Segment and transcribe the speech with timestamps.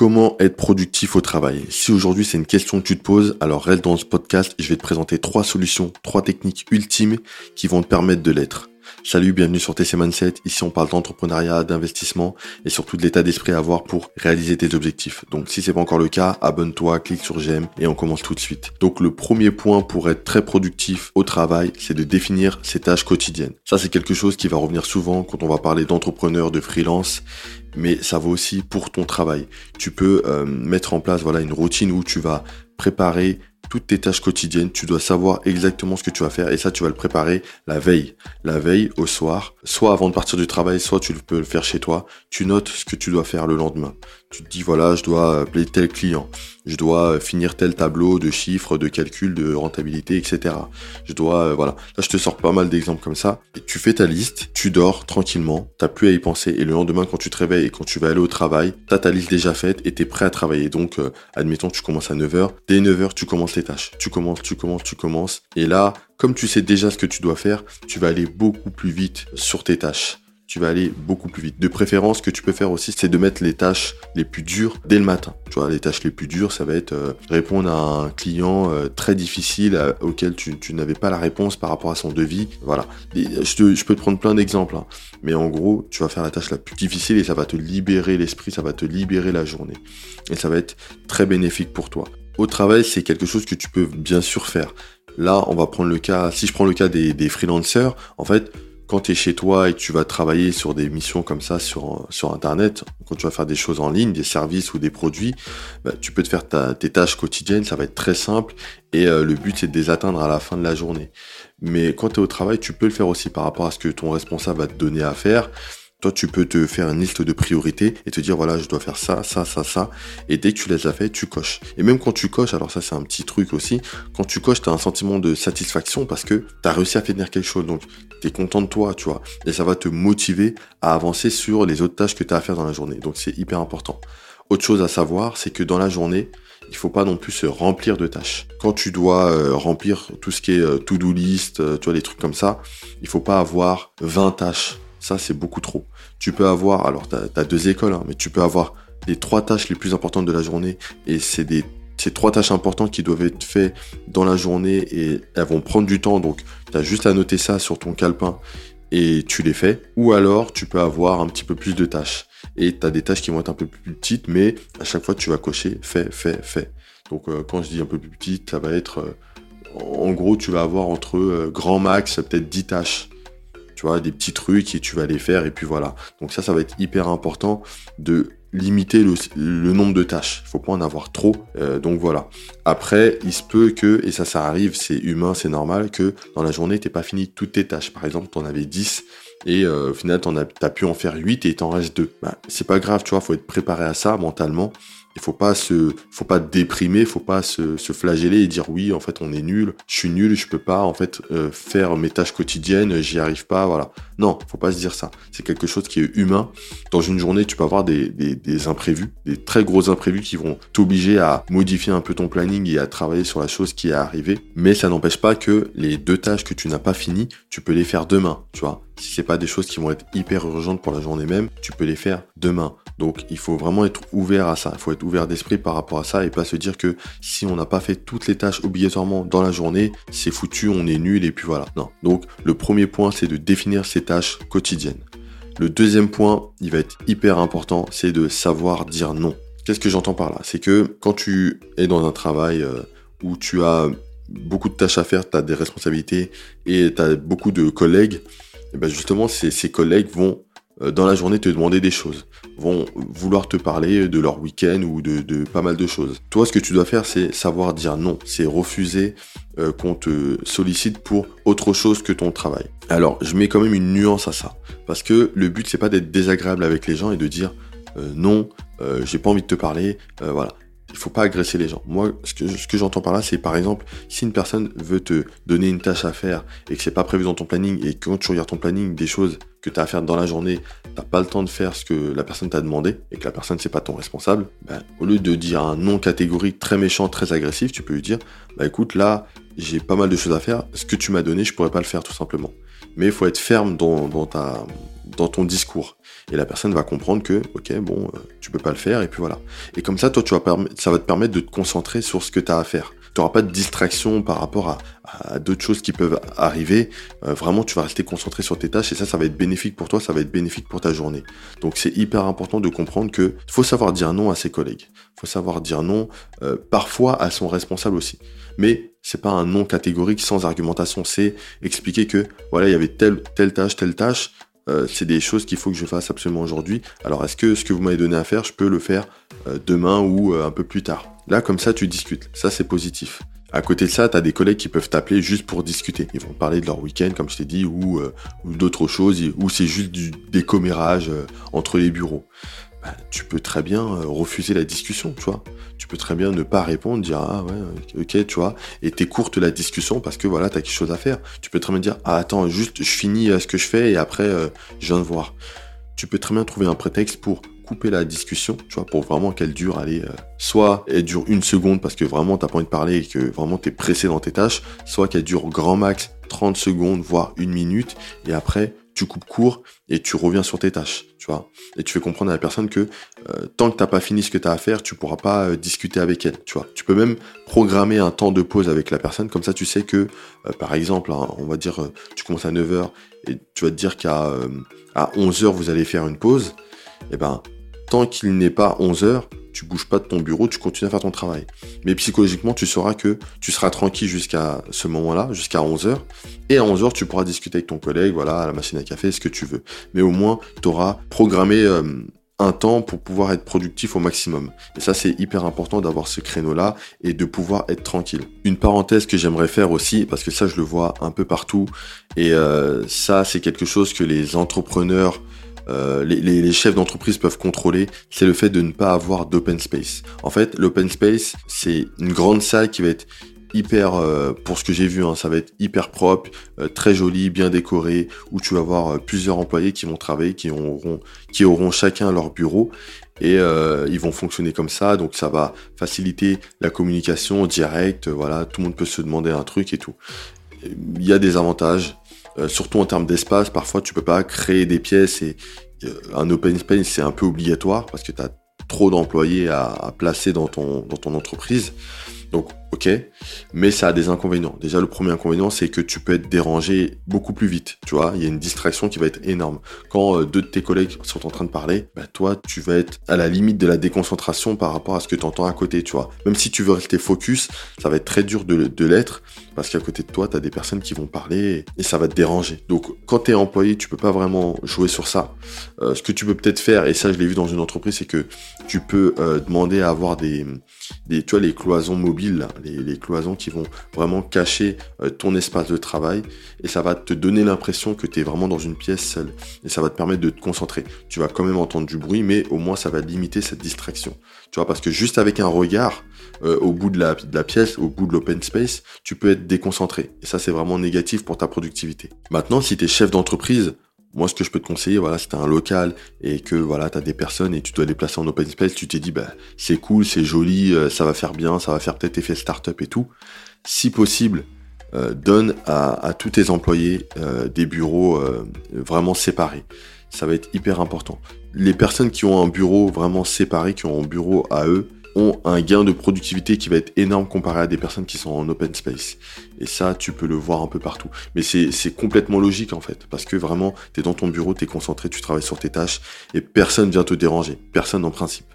[0.00, 3.62] Comment être productif au travail Si aujourd'hui c'est une question que tu te poses, alors
[3.62, 7.18] reste dans ce podcast et je vais te présenter trois solutions, trois techniques ultimes
[7.54, 8.69] qui vont te permettre de l'être.
[9.04, 10.34] Salut, bienvenue sur TC Mindset.
[10.44, 12.34] Ici, on parle d'entrepreneuriat, d'investissement
[12.64, 15.24] et surtout de l'état d'esprit à avoir pour réaliser tes objectifs.
[15.30, 18.34] Donc, si c'est pas encore le cas, abonne-toi, clique sur j'aime et on commence tout
[18.34, 18.72] de suite.
[18.80, 23.04] Donc, le premier point pour être très productif au travail, c'est de définir ses tâches
[23.04, 23.54] quotidiennes.
[23.64, 27.22] Ça, c'est quelque chose qui va revenir souvent quand on va parler d'entrepreneur, de freelance
[27.76, 29.46] mais ça vaut aussi pour ton travail.
[29.78, 32.44] Tu peux euh, mettre en place voilà une routine où tu vas
[32.76, 33.38] préparer
[33.70, 36.70] toutes tes tâches quotidiennes, tu dois savoir exactement ce que tu vas faire et ça
[36.70, 38.16] tu vas le préparer la veille.
[38.44, 41.64] La veille au soir, soit avant de partir du travail, soit tu peux le faire
[41.64, 43.94] chez toi, tu notes ce que tu dois faire le lendemain.
[44.32, 46.30] Tu te dis voilà, je dois appeler tel client,
[46.64, 50.54] je dois finir tel tableau de chiffres, de calcul, de rentabilité, etc.
[51.04, 51.74] Je dois euh, voilà.
[51.96, 53.40] Là je te sors pas mal d'exemples comme ça.
[53.66, 57.06] Tu fais ta liste, tu dors tranquillement, t'as plus à y penser et le lendemain
[57.10, 59.52] quand tu te réveilles et quand tu vas aller au travail, t'as ta liste déjà
[59.52, 60.68] faite et t'es prêt à travailler.
[60.68, 63.90] Donc euh, admettons tu commences à 9h, dès 9h tu commences les tâches.
[63.98, 65.42] Tu commences, tu commences, tu commences.
[65.56, 68.70] Et là, comme tu sais déjà ce que tu dois faire, tu vas aller beaucoup
[68.70, 70.18] plus vite sur tes tâches.
[70.50, 71.60] Tu vas aller beaucoup plus vite.
[71.60, 74.42] De préférence, ce que tu peux faire aussi, c'est de mettre les tâches les plus
[74.42, 75.32] dures dès le matin.
[75.48, 78.68] Tu vois, les tâches les plus dures, ça va être euh, répondre à un client
[78.72, 82.48] euh, très difficile auquel tu, n'avais pas la réponse par rapport à son devis.
[82.62, 82.84] Voilà.
[83.14, 84.86] je, peux te prendre plein d'exemples, hein.
[85.22, 87.54] mais en gros, tu vas faire la tâche la plus difficile et ça va te
[87.54, 89.74] libérer l'esprit, ça va te libérer la journée.
[90.32, 90.76] Et ça va être
[91.06, 92.08] très bénéfique pour toi.
[92.38, 94.74] Au travail, c'est quelque chose que tu peux bien sûr faire.
[95.16, 98.52] Là, on va prendre le cas, si je prends le cas des, freelancers, en fait,
[98.90, 101.60] quand tu es chez toi et que tu vas travailler sur des missions comme ça
[101.60, 104.90] sur, sur Internet, quand tu vas faire des choses en ligne, des services ou des
[104.90, 105.32] produits,
[105.84, 106.42] bah, tu peux te faire
[106.76, 108.52] tes tâches quotidiennes, ça va être très simple
[108.92, 111.12] et euh, le but c'est de les atteindre à la fin de la journée.
[111.62, 113.78] Mais quand tu es au travail, tu peux le faire aussi par rapport à ce
[113.78, 115.50] que ton responsable va te donner à faire.
[116.00, 118.80] Toi, tu peux te faire une liste de priorités et te dire, voilà, je dois
[118.80, 119.90] faire ça, ça, ça, ça.
[120.28, 121.60] Et dès que tu les as fait, tu coches.
[121.76, 123.82] Et même quand tu coches, alors ça, c'est un petit truc aussi,
[124.16, 127.02] quand tu coches, tu as un sentiment de satisfaction parce que tu as réussi à
[127.02, 127.66] finir quelque chose.
[127.66, 127.82] Donc,
[128.22, 129.20] tu es content de toi, tu vois.
[129.44, 132.40] Et ça va te motiver à avancer sur les autres tâches que tu as à
[132.40, 132.96] faire dans la journée.
[132.96, 134.00] Donc, c'est hyper important.
[134.48, 136.30] Autre chose à savoir, c'est que dans la journée,
[136.70, 138.46] il faut pas non plus se remplir de tâches.
[138.60, 141.94] Quand tu dois euh, remplir tout ce qui est euh, to-do list, euh, tu vois,
[141.94, 142.62] les trucs comme ça,
[143.02, 145.86] il faut pas avoir 20 tâches ça, c'est beaucoup trop.
[146.18, 148.74] Tu peux avoir, alors tu as, deux écoles, hein, mais tu peux avoir
[149.08, 151.64] les trois tâches les plus importantes de la journée et c'est des
[151.96, 153.74] ces trois tâches importantes qui doivent être faites
[154.08, 156.18] dans la journée et elles vont prendre du temps.
[156.18, 156.40] Donc,
[156.70, 158.38] tu as juste à noter ça sur ton calepin
[158.90, 159.82] et tu les fais.
[159.96, 162.26] Ou alors, tu peux avoir un petit peu plus de tâches.
[162.56, 165.04] Et tu as des tâches qui vont être un peu plus petites, mais à chaque
[165.04, 166.72] fois, tu vas cocher fait, fait, fait.
[167.10, 169.00] Donc, euh, quand je dis un peu plus petite, ça va être...
[169.00, 169.16] Euh,
[169.78, 173.10] en gros, tu vas avoir entre euh, grand max, peut-être 10 tâches
[173.80, 175.94] tu vois, des petits trucs et tu vas les faire et puis voilà.
[176.20, 177.62] Donc ça, ça va être hyper important
[177.98, 180.42] de limiter le, nombre de tâches.
[180.44, 181.34] Il faut pas en avoir trop.
[181.56, 182.28] Euh, donc voilà.
[182.66, 186.42] Après, il se peut que, et ça, ça arrive, c'est humain, c'est normal, que dans
[186.42, 187.90] la journée, t'es pas fini toutes tes tâches.
[187.90, 189.02] Par exemple, tu en avais 10
[189.46, 190.28] et euh, au final, tu
[190.60, 192.10] as, pu en faire 8 et t'en reste 2.
[192.20, 194.74] Bah, c'est pas grave, tu vois, faut être préparé à ça mentalement
[195.16, 199.00] il faut pas se, faut pas déprimer, faut pas se, flageller et dire oui, en
[199.00, 202.10] fait, on est nul, je suis nul, je peux pas, en fait, euh, faire mes
[202.10, 203.90] tâches quotidiennes, j'y arrive pas, voilà.
[204.18, 205.10] Non, faut pas se dire ça.
[205.32, 206.50] C'est quelque chose qui est humain.
[206.92, 210.36] Dans une journée, tu peux avoir des, des, des imprévus, des très gros imprévus qui
[210.36, 213.88] vont t'obliger à modifier un peu ton planning et à travailler sur la chose qui
[213.88, 214.38] est arrivée.
[214.54, 217.72] Mais ça n'empêche pas que les deux tâches que tu n'as pas finies, tu peux
[217.72, 218.82] les faire demain, tu vois.
[219.00, 221.72] Si c'est pas des choses qui vont être hyper urgentes pour la journée même, tu
[221.72, 222.74] peux les faire demain.
[222.98, 224.72] Donc il faut vraiment être ouvert à ça.
[224.74, 227.46] Il faut être ouvert d'esprit par rapport à ça et pas se dire que si
[227.46, 230.98] on n'a pas fait toutes les tâches obligatoirement dans la journée, c'est foutu, on est
[230.98, 231.66] nul et puis voilà.
[231.76, 231.90] Non.
[232.02, 235.02] Donc le premier point, c'est de définir ses tâches quotidiennes.
[235.58, 239.36] Le deuxième point, il va être hyper important, c'est de savoir dire non.
[239.64, 240.40] Qu'est-ce que j'entends par là?
[240.42, 242.80] C'est que quand tu es dans un travail euh,
[243.22, 243.88] où tu as
[244.28, 246.30] beaucoup de tâches à faire, tu as des responsabilités
[246.64, 248.22] et tu as beaucoup de collègues,
[248.72, 250.44] et ben justement, ces, collègues vont
[250.80, 252.26] dans la journée te demander des choses,
[252.56, 256.20] vont vouloir te parler de leur week-end ou de, pas mal de choses.
[256.30, 259.14] Toi, ce que tu dois faire, c'est savoir dire non, c'est refuser
[259.58, 262.64] euh, qu'on te sollicite pour autre chose que ton travail.
[262.88, 264.56] Alors, je mets quand même une nuance à ça,
[264.86, 267.52] parce que le but, c'est pas d'être désagréable avec les gens et de dire
[267.96, 268.48] euh, non,
[269.04, 270.54] j'ai pas envie de te parler, voilà
[270.90, 271.82] il faut pas agresser les gens.
[271.86, 275.68] Moi, ce que, j'entends par là, c'est par exemple, si une personne veut te donner
[275.68, 278.18] une tâche à faire et que c'est pas prévu dans ton planning et que quand
[278.18, 280.58] tu regardes ton planning, des choses que tu as à faire dans la journée,
[280.94, 283.32] t'as pas le temps de faire ce que la personne t'a demandé et que la
[283.32, 287.08] personne c'est pas ton responsable, ben, au lieu de dire un non catégorique très méchant,
[287.08, 288.18] très agressif, tu peux lui dire,
[288.56, 289.26] bah écoute, là,
[289.56, 291.80] j'ai pas mal de choses à faire, ce que tu m'as donné, je pourrais pas
[291.80, 292.52] le faire tout simplement.
[292.96, 294.66] Mais il faut être ferme dans ta,
[295.16, 295.96] dans ton discours.
[296.30, 298.10] Et la personne va comprendre que, ok, bon,
[298.40, 299.38] tu peux pas le faire, et puis voilà.
[299.76, 300.22] Et comme ça, toi,
[300.76, 303.20] ça va te permettre de te concentrer sur ce que tu as à faire tu
[303.20, 304.78] n'auras pas de distraction par rapport à,
[305.40, 306.90] d'autres choses qui peuvent arriver.
[307.24, 309.74] Euh, vraiment, tu vas rester concentré sur tes tâches et ça, ça va être bénéfique
[309.74, 311.24] pour toi, ça va être bénéfique pour ta journée.
[311.60, 314.88] Donc, c'est hyper important de comprendre que faut savoir dire non à ses collègues.
[315.18, 316.08] faut savoir dire non,
[316.42, 318.20] euh, parfois à son responsable aussi.
[318.56, 321.04] Mais c'est pas un non catégorique sans argumentation.
[321.04, 324.30] C'est expliquer que voilà, il y avait telle, telle tâche, telle tâche.
[324.68, 326.82] Euh, c'est des choses qu'il faut que je fasse absolument aujourd'hui.
[327.04, 329.06] Alors, est-ce que ce que vous m'avez donné à faire, je peux le faire
[329.66, 331.10] demain ou un peu plus tard?
[331.28, 332.28] Là, comme ça, tu discutes.
[332.34, 333.22] Ça, c'est positif.
[333.52, 336.06] À côté de ça, tu as des collègues qui peuvent t'appeler juste pour discuter.
[336.14, 338.14] Ils vont parler de leur week-end, comme je t'ai dit, ou, euh,
[338.44, 342.26] d'autres choses, ou c'est juste du décommérage euh, entre les bureaux.
[342.82, 345.44] Bah, tu peux très bien euh, refuser la discussion, tu vois.
[345.78, 349.38] Tu peux très bien ne pas répondre, dire ah ouais, ok, tu vois, et t'écourtes
[349.38, 351.18] la discussion parce que voilà, t'as quelque chose à faire.
[351.40, 353.96] Tu peux très bien dire ah attends, juste je finis ce que je fais et
[353.96, 354.28] après
[354.78, 355.34] je viens de voir.
[355.96, 359.30] Tu peux très bien trouver un prétexte pour couper la discussion, tu vois, pour vraiment
[359.30, 362.64] qu'elle dure, allez, euh, soit elle dure une seconde parce que vraiment t'as pas envie
[362.64, 366.10] de parler et que vraiment t'es pressé dans tes tâches, soit qu'elle dure grand max
[366.28, 367.96] 30 secondes, voire une minute,
[368.26, 371.48] et après tu coupes court et tu reviens sur tes tâches, tu vois.
[371.78, 372.80] Et tu fais comprendre à la personne que
[373.30, 375.44] euh, tant que t'as pas fini ce que tu as à faire, tu pourras pas
[375.44, 376.66] euh, discuter avec elle, tu vois.
[376.74, 377.16] Tu peux même
[377.46, 380.08] programmer un temps de pause avec la personne, comme ça tu sais que,
[380.58, 381.80] par exemple, hein, on va dire,
[382.14, 382.90] tu commences à 9h
[383.26, 384.34] et tu vas te dire qu'à
[384.94, 386.54] à 11h vous allez faire une pause,
[387.04, 387.42] et eh ben
[387.88, 390.90] tant qu'il n'est pas 11 heures, tu bouges pas de ton bureau, tu continues à
[390.90, 391.46] faire ton travail.
[391.84, 396.04] Mais psychologiquement, tu sauras que tu seras tranquille jusqu'à ce moment-là, jusqu'à 11 heures.
[396.48, 398.82] Et à 11 heures, tu pourras discuter avec ton collègue, voilà, à la machine à
[398.82, 399.62] café, ce que tu veux.
[399.94, 401.82] Mais au moins, tu auras programmé euh,
[402.40, 404.50] un temps pour pouvoir être productif au maximum.
[404.76, 408.22] Et ça, c'est hyper important d'avoir ce créneau-là et de pouvoir être tranquille.
[408.44, 411.66] Une parenthèse que j'aimerais faire aussi, parce que ça, je le vois un peu partout.
[412.16, 415.20] Et euh, ça, c'est quelque chose que les entrepreneurs
[415.70, 420.02] euh, les, chefs d'entreprise peuvent contrôler, c'est le fait de ne pas avoir d'open space.
[420.22, 423.06] En fait, l'open space, c'est une grande salle qui va être
[423.54, 426.94] hyper, euh, pour ce que j'ai vu, hein, ça va être hyper propre, euh, très
[426.94, 431.00] joli, bien décoré, où tu vas avoir plusieurs employés qui vont travailler, qui auront,
[431.32, 432.70] qui auront chacun leur bureau
[433.22, 438.08] et ils vont fonctionner comme ça, donc ça va faciliter la communication directe.
[438.08, 439.92] Voilà, tout le monde peut se demander un truc et tout.
[440.64, 441.98] Il y a des avantages,
[442.38, 445.36] euh, surtout en termes d'espace, parfois tu peux pas créer des pièces et
[445.84, 448.30] euh, un open space c'est un peu obligatoire parce que tu as
[448.68, 451.72] trop d'employés à, placer dans ton, entreprise.
[452.72, 452.88] Ok,
[453.52, 454.56] mais ça a des inconvénients.
[454.60, 457.78] Déjà, le premier inconvénient, c'est que tu peux être dérangé beaucoup plus vite.
[457.86, 459.60] Tu vois, il y a une distraction qui va être énorme.
[459.90, 462.74] Quand euh, deux de tes collègues sont en train de parler, bah, toi, tu vas
[462.74, 465.52] être à la limite de la déconcentration par rapport à ce que tu entends à
[465.52, 466.10] côté, tu vois?
[466.24, 469.22] Même si tu veux rester focus, ça va être très dur de, l'être
[469.54, 472.08] parce qu'à côté de toi, tu as des personnes qui vont parler et ça va
[472.08, 472.64] te déranger.
[472.68, 475.34] Donc, quand tu es employé, tu peux pas vraiment jouer sur ça.
[475.82, 477.96] Euh, ce que tu peux peut-être faire, et ça, je l'ai vu dans une entreprise,
[477.96, 478.24] c'est que
[478.68, 480.46] tu peux euh, demander à avoir des,
[481.06, 483.64] des, tu vois, les cloisons mobiles, les, cloisons qui vont
[483.94, 486.22] vraiment cacher euh, ton espace de travail
[486.62, 489.32] et ça va te donner l'impression que tu es vraiment dans une pièce seule
[489.64, 490.84] et ça va te permettre de te concentrer.
[491.08, 494.16] Tu vas quand même entendre du bruit, mais au moins ça va limiter cette distraction.
[494.50, 496.04] Tu vois, parce que juste avec un regard
[496.42, 499.30] euh, au bout de la, de la pièce, au bout de l'open space, tu peux
[499.30, 502.10] être déconcentré et ça c'est vraiment négatif pour ta productivité.
[502.30, 503.74] Maintenant, si tu es chef d'entreprise,
[504.12, 507.00] moi, ce que je peux te conseiller, voilà, c'est un local et que voilà, t'as
[507.00, 509.76] des personnes et tu dois les placer en open space, tu t'es dit, bah, c'est
[509.76, 512.86] cool, c'est joli, euh, ça va faire bien, ça va faire peut-être effet startup et
[512.86, 513.06] tout.
[513.64, 514.44] Si possible,
[514.94, 518.20] euh, donne à, tous tes employés euh, des bureaux
[518.72, 519.64] vraiment séparés.
[520.08, 521.20] Ça va être hyper important.
[521.54, 525.40] Les personnes qui ont un bureau vraiment séparé, qui ont un bureau à eux, ont
[525.44, 528.48] un gain de productivité qui va être énorme comparé à des personnes qui sont en
[528.48, 529.16] open space.
[529.58, 531.08] Et ça, tu peux le voir un peu partout.
[531.34, 534.64] Mais c'est complètement logique en fait, parce que vraiment, tu es dans ton bureau, tu
[534.64, 536.00] es concentré, tu travailles sur tes tâches,
[536.34, 537.58] et personne vient te déranger.
[537.72, 538.46] Personne en principe.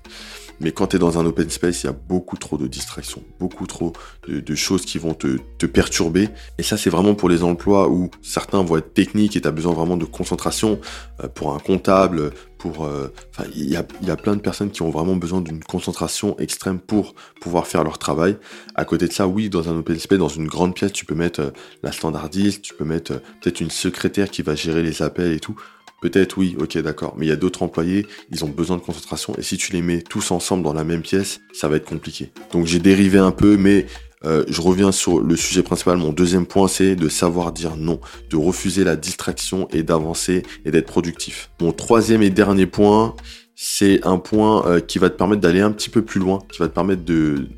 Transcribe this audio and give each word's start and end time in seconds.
Mais 0.59 0.71
quand 0.71 0.87
tu 0.87 0.99
dans 0.99 1.17
un 1.19 1.25
open 1.25 1.49
space, 1.49 1.83
il 1.83 1.87
y 1.87 1.89
a 1.89 1.93
beaucoup 1.93 2.37
trop 2.37 2.57
de 2.57 2.67
distractions, 2.67 3.23
beaucoup 3.39 3.67
trop 3.67 3.93
de, 4.27 4.55
choses 4.55 4.85
qui 4.85 4.97
vont 4.97 5.13
te, 5.13 5.65
perturber. 5.65 6.29
Et 6.57 6.63
ça, 6.63 6.77
c'est 6.77 6.89
vraiment 6.89 7.15
pour 7.15 7.29
les 7.29 7.43
emplois 7.43 7.89
où 7.89 8.09
certains 8.21 8.63
vont 8.63 8.77
être 8.77 8.93
techniques 8.93 9.35
et 9.35 9.41
tu 9.41 9.51
besoin 9.51 9.73
vraiment 9.73 9.97
de 9.97 10.05
concentration. 10.05 10.79
Euh, 11.23 11.27
pour 11.27 11.53
un 11.53 11.59
comptable, 11.59 12.31
pour... 12.57 12.85
Euh, 12.85 13.13
il 13.55 13.69
y 13.69 13.75
a, 13.75 13.85
y 14.01 14.09
a 14.09 14.15
plein 14.15 14.35
de 14.35 14.41
personnes 14.41 14.71
qui 14.71 14.81
ont 14.81 14.89
vraiment 14.89 15.15
besoin 15.15 15.41
d'une 15.41 15.63
concentration 15.63 16.37
extrême 16.39 16.79
pour 16.79 17.15
pouvoir 17.41 17.67
faire 17.67 17.83
leur 17.83 17.97
travail. 17.97 18.37
À 18.75 18.85
côté 18.85 19.07
de 19.07 19.13
ça, 19.13 19.27
oui, 19.27 19.49
dans 19.49 19.69
un 19.69 19.77
open 19.77 19.99
space, 19.99 20.19
dans 20.19 20.27
une 20.27 20.47
grande 20.47 20.75
pièce, 20.75 20.93
tu 20.93 21.05
peux 21.05 21.15
mettre 21.15 21.41
euh, 21.41 21.51
la 21.83 21.91
standardiste, 21.91 22.61
tu 22.61 22.73
peux 22.73 22.85
mettre 22.85 23.13
peut-être 23.41 23.59
une 23.59 23.71
secrétaire 23.71 24.29
qui 24.29 24.41
va 24.41 24.55
gérer 24.55 24.83
les 24.83 25.01
appels 25.01 25.33
et 25.33 25.39
tout. 25.39 25.55
Peut-être 26.01 26.37
oui, 26.37 26.55
ok, 26.59 26.77
d'accord. 26.79 27.15
Mais 27.17 27.25
il 27.25 27.29
y 27.29 27.31
a 27.31 27.35
d'autres 27.37 27.63
employés, 27.63 28.05
ils 28.31 28.43
ont 28.45 28.49
besoin 28.49 28.77
de 28.77 28.81
concentration. 28.81 29.33
Et 29.37 29.41
si 29.41 29.57
tu 29.57 29.73
les 29.73 29.81
mets 29.81 30.01
tous 30.01 30.31
ensemble 30.31 30.63
dans 30.63 30.73
la 30.73 30.83
même 30.83 31.01
pièce, 31.01 31.39
ça 31.53 31.67
va 31.67 31.77
être 31.77 31.85
compliqué. 31.85 32.31
Donc 32.51 32.65
j'ai 32.65 32.79
dérivé 32.79 33.17
un 33.17 33.31
peu, 33.31 33.57
mais 33.57 33.87
euh, 34.25 34.43
je 34.47 34.61
reviens 34.61 34.91
sur 34.91 35.19
le 35.19 35.35
sujet 35.35 35.63
principal. 35.63 35.97
Mon 35.97 36.11
deuxième 36.11 36.45
point, 36.45 36.67
c'est 36.67 36.95
de 36.95 37.09
savoir 37.09 37.51
dire 37.51 37.75
non, 37.75 37.99
de 38.29 38.37
refuser 38.37 38.83
la 38.83 38.95
distraction 38.95 39.67
et 39.71 39.83
d'avancer 39.83 40.43
et 40.65 40.71
d'être 40.71 40.87
productif. 40.87 41.49
Mon 41.61 41.71
troisième 41.71 42.21
et 42.23 42.29
dernier 42.29 42.65
point, 42.65 43.15
c'est 43.55 44.05
un 44.05 44.17
point 44.17 44.65
euh, 44.67 44.79
qui 44.79 44.99
va 44.99 45.09
te 45.09 45.17
permettre 45.17 45.41
d'aller 45.41 45.61
un 45.61 45.71
petit 45.71 45.89
peu 45.89 46.01
plus 46.01 46.19
loin, 46.19 46.39
qui 46.51 46.59
va 46.59 46.67
te 46.67 46.73
permettre 46.73 47.03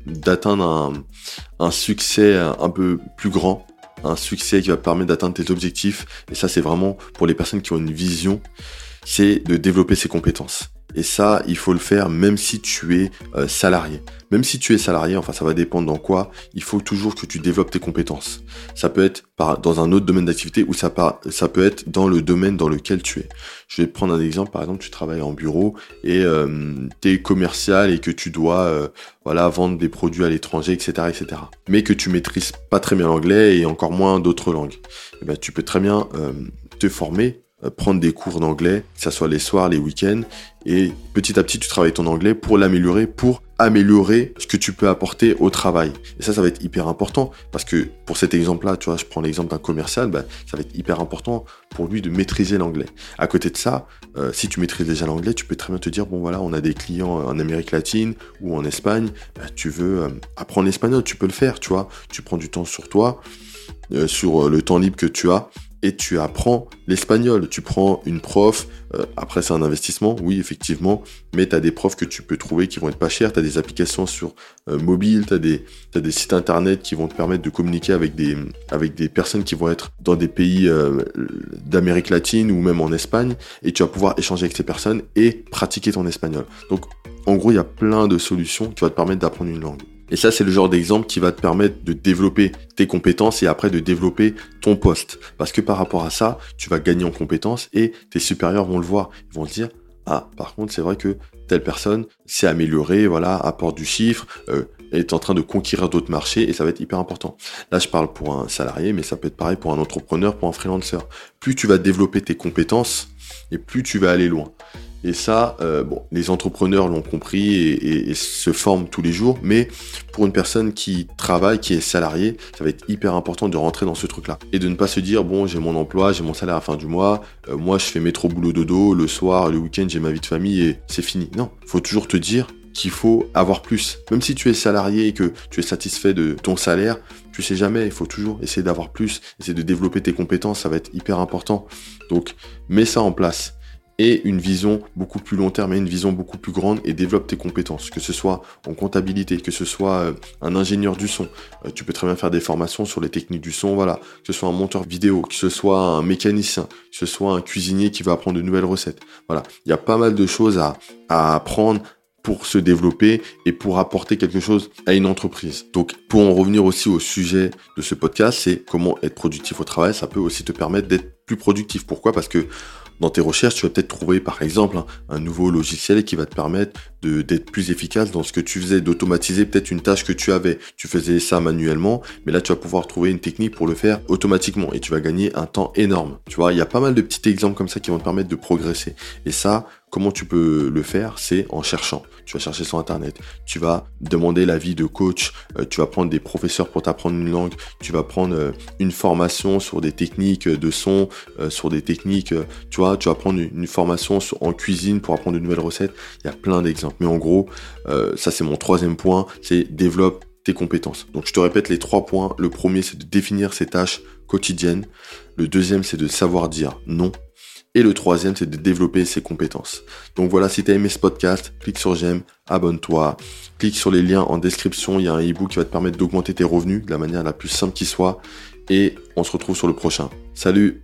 d'atteindre 0.06 0.64
un, 0.64 0.92
un 1.58 1.70
succès 1.70 2.36
un 2.36 2.70
peu 2.70 3.00
plus 3.16 3.30
grand 3.30 3.66
un 4.04 4.16
succès 4.16 4.60
qui 4.60 4.68
va 4.68 4.76
permettre 4.76 5.08
d'atteindre 5.08 5.34
tes 5.34 5.50
objectifs. 5.50 6.06
Et 6.30 6.34
ça, 6.34 6.48
c'est 6.48 6.60
vraiment 6.60 6.96
pour 7.14 7.26
les 7.26 7.34
personnes 7.34 7.62
qui 7.62 7.72
ont 7.72 7.78
une 7.78 7.92
vision. 7.92 8.40
c'est 9.04 9.38
de 9.46 9.56
développer 9.56 9.94
ses 9.94 10.08
compétences. 10.08 10.70
Et 10.94 11.02
ça, 11.02 11.42
il 11.46 11.56
faut 11.56 11.72
le 11.72 11.78
faire 11.78 12.08
même 12.08 12.36
si 12.36 12.60
tu 12.60 13.02
es 13.02 13.10
euh, 13.34 13.46
salarié. 13.46 14.02
Même 14.30 14.44
si 14.44 14.58
tu 14.58 14.74
es 14.74 14.78
salarié, 14.78 15.16
enfin 15.16 15.32
ça 15.32 15.44
va 15.44 15.54
dépendre 15.54 15.86
dans 15.86 15.98
quoi, 15.98 16.30
il 16.54 16.62
faut 16.62 16.80
toujours 16.80 17.14
que 17.14 17.24
tu 17.24 17.38
développes 17.38 17.70
tes 17.70 17.78
compétences. 17.78 18.42
Ça 18.74 18.88
peut 18.88 19.04
être 19.04 19.22
par, 19.36 19.58
dans 19.58 19.80
un 19.80 19.90
autre 19.92 20.04
domaine 20.04 20.26
d'activité 20.26 20.64
ou 20.68 20.74
ça, 20.74 20.90
peut 20.90 21.64
être 21.64 21.88
dans 21.88 22.08
le 22.08 22.20
domaine 22.20 22.56
dans 22.56 22.68
lequel 22.68 23.02
tu 23.02 23.20
es. 23.20 23.28
Je 23.68 23.82
vais 23.82 23.88
prendre 23.88 24.14
un 24.14 24.20
exemple, 24.20 24.50
par 24.50 24.62
exemple 24.62 24.80
tu 24.80 24.90
travailles 24.90 25.22
en 25.22 25.32
bureau 25.32 25.76
et 26.04 26.22
euh, 26.22 26.74
tu 27.00 27.10
es 27.10 27.22
commercial 27.22 27.90
et 27.90 28.00
que 28.00 28.10
tu 28.10 28.30
dois 28.30 28.60
euh, 28.62 28.88
voilà, 29.24 29.48
vendre 29.48 29.78
des 29.78 29.88
produits 29.88 30.24
à 30.24 30.28
l'étranger, 30.28 30.72
etc., 30.72 31.08
etc. 31.08 31.40
Mais 31.68 31.82
que 31.82 31.92
tu 31.94 32.10
maîtrises 32.10 32.52
pas 32.70 32.80
très 32.80 32.96
bien 32.96 33.06
l'anglais 33.06 33.58
et 33.58 33.66
encore 33.66 33.92
moins 33.92 34.20
d'autres 34.20 34.52
langues. 34.52 34.74
Eh 35.22 35.24
ben, 35.24 35.36
tu 35.36 35.52
peux 35.52 35.62
très 35.62 35.80
bien 35.80 36.06
te 36.78 36.88
former 36.88 37.40
euh, 37.40 37.47
prendre 37.76 38.00
des 38.00 38.12
cours 38.12 38.38
d'anglais, 38.38 38.84
que 38.94 39.02
ce 39.02 39.10
soit 39.10 39.28
les 39.28 39.40
soirs, 39.40 39.68
les 39.68 39.78
week-ends, 39.78 40.22
et 40.64 40.92
petit 41.12 41.38
à 41.38 41.42
petit 41.42 41.58
tu 41.58 41.68
travailles 41.68 41.92
ton 41.92 42.06
anglais 42.06 42.34
pour 42.34 42.56
l'améliorer, 42.56 43.06
pour 43.06 43.42
améliorer 43.58 44.32
ce 44.38 44.46
que 44.46 44.56
tu 44.56 44.72
peux 44.72 44.88
apporter 44.88 45.34
au 45.40 45.50
travail. 45.50 45.92
Et 46.20 46.22
ça, 46.22 46.32
ça 46.32 46.40
va 46.40 46.46
être 46.46 46.62
hyper 46.62 46.86
important, 46.86 47.32
parce 47.50 47.64
que 47.64 47.88
pour 48.06 48.16
cet 48.16 48.32
exemple-là, 48.32 48.76
tu 48.76 48.84
vois, 48.84 48.96
je 48.96 49.04
prends 49.04 49.20
l'exemple 49.20 49.50
d'un 49.50 49.58
commercial, 49.58 50.08
bah, 50.08 50.22
ça 50.46 50.56
va 50.56 50.60
être 50.60 50.76
hyper 50.76 51.00
important 51.00 51.44
pour 51.70 51.88
lui 51.88 52.00
de 52.00 52.10
maîtriser 52.10 52.58
l'anglais. 52.58 52.86
À 53.18 53.26
côté 53.26 53.50
de 53.50 53.56
ça, 53.56 53.88
euh, 54.16 54.32
si 54.32 54.48
tu 54.48 54.60
maîtrises 54.60 54.86
déjà 54.86 55.06
l'anglais, 55.06 55.34
tu 55.34 55.44
peux 55.44 55.56
très 55.56 55.72
bien 55.72 55.80
te 55.80 55.90
dire, 55.90 56.06
bon 56.06 56.20
voilà, 56.20 56.40
on 56.40 56.52
a 56.52 56.60
des 56.60 56.74
clients 56.74 57.10
en 57.10 57.40
Amérique 57.40 57.72
latine 57.72 58.14
ou 58.40 58.56
en 58.56 58.64
Espagne, 58.64 59.08
bah, 59.34 59.46
tu 59.52 59.68
veux 59.68 60.02
euh, 60.02 60.08
apprendre 60.36 60.66
l'espagnol, 60.66 61.02
tu 61.02 61.16
peux 61.16 61.26
le 61.26 61.32
faire, 61.32 61.58
tu 61.58 61.70
vois, 61.70 61.88
tu 62.08 62.22
prends 62.22 62.36
du 62.36 62.48
temps 62.48 62.64
sur 62.64 62.88
toi, 62.88 63.20
sur 64.06 64.50
le 64.50 64.60
temps 64.60 64.78
libre 64.78 64.96
que 64.96 65.06
tu 65.06 65.30
as, 65.30 65.48
et 65.82 65.96
tu 65.96 66.18
apprends 66.18 66.68
l'espagnol. 66.86 67.48
Tu 67.48 67.60
prends 67.60 68.02
une 68.04 68.20
prof, 68.20 68.66
euh, 68.94 69.04
après 69.16 69.42
c'est 69.42 69.52
un 69.52 69.62
investissement, 69.62 70.16
oui 70.22 70.38
effectivement, 70.40 71.02
mais 71.34 71.46
tu 71.46 71.54
as 71.54 71.60
des 71.60 71.70
profs 71.70 71.96
que 71.96 72.04
tu 72.04 72.22
peux 72.22 72.36
trouver 72.36 72.68
qui 72.68 72.80
vont 72.80 72.88
être 72.88 72.98
pas 72.98 73.08
chers, 73.08 73.32
tu 73.32 73.38
as 73.38 73.42
des 73.42 73.58
applications 73.58 74.06
sur 74.06 74.34
euh, 74.68 74.78
mobile, 74.78 75.26
tu 75.26 75.34
as, 75.34 75.38
des 75.38 76.10
sites 76.10 76.32
internet 76.32 76.82
qui 76.82 76.94
vont 76.94 77.08
te 77.08 77.14
permettre 77.14 77.42
de 77.42 77.50
communiquer 77.50 77.92
avec 77.92 78.14
des, 78.14 78.36
personnes 79.08 79.44
qui 79.44 79.54
vont 79.54 79.70
être 79.70 79.90
dans 80.00 80.16
des 80.16 80.28
pays 80.28 80.68
euh, 80.68 81.02
d'Amérique 81.64 82.10
latine 82.10 82.50
ou 82.50 82.60
même 82.60 82.80
en 82.80 82.92
Espagne, 82.92 83.34
et 83.62 83.72
tu 83.72 83.82
vas 83.82 83.88
pouvoir 83.88 84.14
échanger 84.18 84.44
avec 84.44 84.56
ces 84.56 84.64
personnes 84.64 85.02
et 85.16 85.32
pratiquer 85.32 85.92
ton 85.92 86.06
espagnol. 86.06 86.44
Donc 86.70 86.84
en 87.26 87.36
gros, 87.36 87.52
il 87.52 87.56
y 87.56 87.58
a 87.58 87.64
plein 87.64 88.08
de 88.08 88.16
solutions 88.16 88.70
qui 88.70 88.80
vont 88.80 88.90
te 88.90 88.94
permettre 88.94 89.20
d'apprendre 89.20 89.50
une 89.50 89.60
langue. 89.60 89.82
Et 90.10 90.16
ça, 90.16 90.30
c'est 90.30 90.44
le 90.44 90.50
genre 90.50 90.68
d'exemple 90.68 91.06
qui 91.06 91.20
va 91.20 91.32
te 91.32 91.40
permettre 91.40 91.84
de 91.84 91.92
développer 91.92 92.52
tes 92.76 92.86
compétences 92.86 93.42
et 93.42 93.46
après 93.46 93.70
de 93.70 93.78
développer 93.78 94.34
ton 94.60 94.76
poste. 94.76 95.18
Parce 95.36 95.52
que 95.52 95.60
par 95.60 95.76
rapport 95.76 96.04
à 96.04 96.10
ça, 96.10 96.38
tu 96.56 96.70
vas 96.70 96.78
gagner 96.78 97.04
en 97.04 97.10
compétences 97.10 97.68
et 97.72 97.92
tes 98.10 98.18
supérieurs 98.18 98.64
vont 98.64 98.78
le 98.78 98.86
voir. 98.86 99.10
Ils 99.30 99.34
vont 99.34 99.46
te 99.46 99.52
dire, 99.52 99.68
ah, 100.06 100.28
par 100.36 100.54
contre, 100.54 100.72
c'est 100.72 100.80
vrai 100.80 100.96
que 100.96 101.16
telle 101.48 101.62
personne 101.62 102.06
s'est 102.24 102.46
améliorée, 102.46 103.06
voilà, 103.06 103.36
apporte 103.36 103.76
du 103.76 103.84
chiffre, 103.84 104.26
euh, 104.48 104.64
est 104.92 105.12
en 105.12 105.18
train 105.18 105.34
de 105.34 105.42
conquérir 105.42 105.90
d'autres 105.90 106.10
marchés 106.10 106.48
et 106.48 106.52
ça 106.54 106.64
va 106.64 106.70
être 106.70 106.80
hyper 106.80 106.98
important. 106.98 107.36
Là, 107.70 107.78
je 107.78 107.88
parle 107.88 108.12
pour 108.12 108.34
un 108.34 108.48
salarié, 108.48 108.94
mais 108.94 109.02
ça 109.02 109.16
peut 109.16 109.28
être 109.28 109.36
pareil 109.36 109.56
pour 109.56 109.72
un 109.72 109.78
entrepreneur, 109.78 110.36
pour 110.36 110.48
un 110.48 110.52
freelancer. 110.52 110.98
Plus 111.40 111.54
tu 111.54 111.66
vas 111.66 111.76
développer 111.76 112.22
tes 112.22 112.36
compétences 112.36 113.10
et 113.50 113.58
plus 113.58 113.82
tu 113.82 113.98
vas 113.98 114.10
aller 114.10 114.28
loin. 114.28 114.50
Et 115.04 115.12
ça, 115.12 115.56
euh, 115.60 115.84
bon, 115.84 116.02
les 116.10 116.30
entrepreneurs 116.30 116.88
l'ont 116.88 117.02
compris 117.02 117.54
et, 117.54 118.14
se 118.14 118.52
forment 118.52 118.88
tous 118.88 119.02
les 119.02 119.12
jours. 119.12 119.38
Mais 119.42 119.68
pour 120.12 120.26
une 120.26 120.32
personne 120.32 120.72
qui 120.72 121.06
travaille, 121.16 121.60
qui 121.60 121.74
est 121.74 121.80
salarié, 121.80 122.36
ça 122.56 122.64
va 122.64 122.70
être 122.70 122.84
hyper 122.88 123.14
important 123.14 123.48
de 123.48 123.56
rentrer 123.56 123.86
dans 123.86 123.94
ce 123.94 124.06
truc-là 124.06 124.38
et 124.52 124.58
de 124.58 124.68
ne 124.68 124.74
pas 124.74 124.86
se 124.86 125.00
dire 125.00 125.24
bon, 125.24 125.46
j'ai 125.46 125.60
mon 125.60 125.76
emploi, 125.76 126.12
j'ai 126.12 126.24
mon 126.24 126.34
salaire 126.34 126.56
à 126.56 126.58
la 126.58 126.62
fin 126.62 126.76
du 126.76 126.86
mois. 126.86 127.22
Euh, 127.48 127.56
moi, 127.56 127.78
je 127.78 127.84
fais 127.84 128.00
métro 128.00 128.28
boulot 128.28 128.52
dodo 128.52 128.94
le 128.94 129.06
soir, 129.06 129.50
le 129.50 129.58
week-end, 129.58 129.86
j'ai 129.88 130.00
ma 130.00 130.10
vie 130.10 130.20
de 130.20 130.26
famille 130.26 130.62
et 130.62 130.78
c'est 130.88 131.02
fini. 131.02 131.30
Non, 131.36 131.50
faut 131.66 131.80
toujours 131.80 132.08
te 132.08 132.16
dire 132.16 132.48
qu'il 132.72 132.90
faut 132.90 133.28
avoir 133.34 133.62
plus. 133.62 133.98
Même 134.10 134.22
si 134.22 134.34
tu 134.34 134.48
es 134.48 134.54
salarié 134.54 135.08
et 135.08 135.12
que 135.12 135.32
tu 135.50 135.60
es 135.60 135.62
satisfait 135.62 136.14
de 136.14 136.34
ton 136.34 136.56
salaire, 136.56 136.96
tu 137.32 137.42
sais 137.42 137.56
jamais, 137.56 137.86
il 137.86 137.92
faut 137.92 138.06
toujours 138.06 138.38
essayer 138.42 138.62
d'avoir 138.62 138.90
plus, 138.90 139.20
essayer 139.40 139.54
de 139.54 139.62
développer 139.62 140.00
tes 140.00 140.12
compétences, 140.12 140.60
ça 140.60 140.68
va 140.68 140.76
être 140.76 140.90
hyper 140.94 141.18
important. 141.18 141.66
Donc, 142.10 142.34
mets 142.68 142.84
ça 142.84 143.00
en 143.00 143.12
place 143.12 143.57
et 143.98 144.22
une 144.28 144.38
vision 144.38 144.80
beaucoup 144.96 145.18
plus 145.18 145.36
long 145.36 145.50
terme 145.50 145.72
et 145.72 145.76
une 145.76 145.88
vision 145.88 146.12
beaucoup 146.12 146.38
plus 146.38 146.52
grande 146.52 146.80
et 146.84 146.92
développe 146.92 147.26
tes 147.26 147.36
compétences, 147.36 147.90
que 147.90 148.00
ce 148.00 148.12
soit 148.12 148.42
en 148.66 148.74
comptabilité, 148.74 149.38
que 149.38 149.50
ce 149.50 149.64
soit 149.64 149.94
euh, 149.94 150.12
un 150.40 150.54
ingénieur 150.54 150.96
du 150.96 151.08
son. 151.08 151.28
Euh, 151.64 151.70
tu 151.74 151.84
peux 151.84 151.92
très 151.92 152.06
bien 152.06 152.16
faire 152.16 152.30
des 152.30 152.40
formations 152.40 152.84
sur 152.84 153.00
les 153.00 153.08
techniques 153.08 153.40
du 153.40 153.52
son, 153.52 153.74
voilà. 153.74 153.96
Que 153.96 154.32
ce 154.32 154.32
soit 154.32 154.48
un 154.48 154.52
monteur 154.52 154.84
vidéo, 154.84 155.22
que 155.22 155.34
ce 155.34 155.48
soit 155.48 155.80
un 155.80 156.02
mécanicien, 156.02 156.64
que 156.64 156.96
ce 156.96 157.06
soit 157.06 157.32
un 157.32 157.40
cuisinier 157.40 157.90
qui 157.90 158.02
va 158.02 158.12
apprendre 158.12 158.36
de 158.36 158.42
nouvelles 158.42 158.64
recettes. 158.64 159.00
Voilà. 159.28 159.42
Il 159.66 159.70
y 159.70 159.72
a 159.72 159.78
pas 159.78 159.96
mal 159.96 160.14
de 160.14 160.26
choses 160.26 160.58
à, 160.58 160.76
à 161.08 161.34
apprendre 161.34 161.82
pour 162.22 162.46
se 162.46 162.58
développer 162.58 163.22
et 163.46 163.52
pour 163.52 163.78
apporter 163.78 164.16
quelque 164.18 164.40
chose 164.40 164.70
à 164.86 164.92
une 164.92 165.06
entreprise. 165.06 165.66
Donc 165.72 165.94
pour 166.08 166.20
en 166.20 166.34
revenir 166.34 166.64
aussi 166.64 166.88
au 166.88 167.00
sujet 167.00 167.50
de 167.76 167.82
ce 167.82 167.94
podcast, 167.94 168.40
c'est 168.42 168.64
comment 168.64 168.98
être 169.02 169.14
productif 169.14 169.60
au 169.60 169.64
travail. 169.64 169.94
Ça 169.94 170.06
peut 170.06 170.20
aussi 170.20 170.44
te 170.44 170.52
permettre 170.52 170.88
d'être 170.88 171.24
plus 171.24 171.36
productif. 171.36 171.86
Pourquoi? 171.86 172.12
Parce 172.12 172.28
que 172.28 172.46
dans 173.00 173.10
tes 173.10 173.20
recherches, 173.20 173.56
tu 173.56 173.66
vas 173.66 173.70
peut-être 173.70 173.88
trouver 173.88 174.20
par 174.20 174.42
exemple 174.42 174.78
un 175.08 175.18
nouveau 175.18 175.50
logiciel 175.50 176.04
qui 176.04 176.16
va 176.16 176.26
te 176.26 176.34
permettre 176.34 176.80
d'être 177.02 177.50
plus 177.50 177.70
efficace 177.70 178.10
dans 178.10 178.22
ce 178.22 178.32
que 178.32 178.40
tu 178.40 178.60
faisais, 178.60 178.80
d'automatiser 178.80 179.46
peut-être 179.46 179.70
une 179.70 179.80
tâche 179.80 180.04
que 180.04 180.12
tu 180.12 180.32
avais. 180.32 180.58
Tu 180.76 180.88
faisais 180.88 181.20
ça 181.20 181.40
manuellement, 181.40 182.02
mais 182.26 182.32
là 182.32 182.40
tu 182.40 182.52
vas 182.52 182.56
pouvoir 182.56 182.86
trouver 182.86 183.10
une 183.10 183.20
technique 183.20 183.54
pour 183.54 183.66
le 183.66 183.74
faire 183.74 184.00
automatiquement 184.08 184.72
et 184.72 184.80
tu 184.80 184.90
vas 184.90 185.00
gagner 185.00 185.34
un 185.36 185.46
temps 185.46 185.72
énorme. 185.76 186.18
Tu 186.28 186.36
vois, 186.36 186.52
il 186.52 186.58
y 186.58 186.60
a 186.60 186.66
pas 186.66 186.80
mal 186.80 186.94
de 186.94 187.02
petits 187.02 187.28
exemples 187.28 187.56
comme 187.56 187.68
ça 187.68 187.80
qui 187.80 187.90
vont 187.90 187.98
te 187.98 188.04
permettre 188.04 188.28
de 188.28 188.36
progresser. 188.36 188.94
Et 189.26 189.32
ça, 189.32 189.66
Comment 189.90 190.12
tu 190.12 190.24
peux 190.24 190.70
le 190.72 190.82
faire 190.82 191.18
C'est 191.18 191.46
en 191.50 191.62
cherchant. 191.62 192.02
Tu 192.26 192.34
vas 192.36 192.40
chercher 192.40 192.64
sur 192.64 192.78
Internet. 192.78 193.18
Tu 193.46 193.58
vas 193.58 193.86
demander 194.00 194.44
l'avis 194.44 194.74
de 194.74 194.84
coach. 194.84 195.32
Euh, 195.58 195.64
tu 195.64 195.80
vas 195.80 195.86
prendre 195.86 196.10
des 196.10 196.20
professeurs 196.20 196.68
pour 196.68 196.82
t'apprendre 196.82 197.16
une 197.16 197.30
langue. 197.30 197.54
Tu 197.80 197.92
vas 197.92 198.02
prendre 198.02 198.34
euh, 198.34 198.52
une 198.80 198.90
formation 198.90 199.60
sur 199.60 199.80
des 199.80 199.92
techniques 199.92 200.46
de 200.46 200.70
son, 200.70 201.08
euh, 201.40 201.48
sur 201.48 201.70
des 201.70 201.80
techniques. 201.80 202.34
tu 202.70 202.80
vois, 202.80 202.96
tu 202.98 203.08
vas 203.08 203.14
prendre 203.14 203.40
une, 203.40 203.66
formation 203.66 204.18
en 204.40 204.52
cuisine 204.52 205.00
pour 205.00 205.14
apprendre 205.14 205.38
de 205.38 205.42
nouvelles 205.42 205.60
recettes. 205.60 205.94
Il 206.22 206.26
y 206.26 206.30
a 206.30 206.34
plein 206.34 206.62
d'exemples. 206.62 206.96
Mais 207.00 207.06
en 207.06 207.16
gros, 207.16 207.48
ça 208.16 208.30
c'est 208.30 208.44
mon 208.44 208.56
troisième 208.56 208.96
point. 208.96 209.26
C'est 209.42 209.64
développe 209.74 210.24
tes 210.44 210.54
compétences. 210.54 211.06
Donc 211.12 211.26
je 211.26 211.32
te 211.32 211.40
répète 211.40 211.68
les 211.68 211.78
trois 211.78 212.06
points. 212.06 212.34
Le 212.38 212.48
premier, 212.48 212.82
c'est 212.82 212.98
de 212.98 213.04
définir 213.04 213.52
ses 213.52 213.66
tâches 213.66 214.00
quotidiennes. 214.26 214.86
Le 215.36 215.48
deuxième, 215.48 215.84
c'est 215.84 215.96
de 215.96 216.08
savoir 216.08 216.48
dire 216.48 216.78
non. 216.86 217.12
Et 217.74 217.82
le 217.82 217.94
troisième, 217.94 218.34
c'est 218.34 218.48
de 218.48 218.56
développer 218.56 219.04
ses 219.04 219.20
compétences. 219.20 219.82
Donc 220.16 220.30
voilà, 220.30 220.48
si 220.48 220.64
tu 220.64 220.70
as 220.70 220.74
aimé 220.74 220.88
ce 220.88 220.98
podcast, 220.98 221.52
clique 221.60 221.78
sur 221.78 221.94
j'aime, 221.94 222.22
abonne-toi, 222.48 223.16
clique 223.58 223.76
sur 223.76 223.90
les 223.90 224.02
liens 224.02 224.22
en 224.22 224.38
description, 224.38 224.98
il 224.98 225.04
y 225.04 225.08
a 225.08 225.14
un 225.14 225.20
ebook 225.20 225.50
qui 225.50 225.56
va 225.56 225.64
te 225.64 225.70
permettre 225.70 225.98
d'augmenter 225.98 226.34
tes 226.34 226.44
revenus 226.44 226.84
de 226.84 226.90
la 226.90 226.98
manière 226.98 227.22
la 227.22 227.32
plus 227.32 227.48
simple 227.48 227.74
qui 227.74 227.84
soit. 227.84 228.20
Et 228.70 228.94
on 229.16 229.24
se 229.24 229.32
retrouve 229.32 229.56
sur 229.56 229.66
le 229.66 229.74
prochain. 229.74 230.10
Salut 230.34 230.82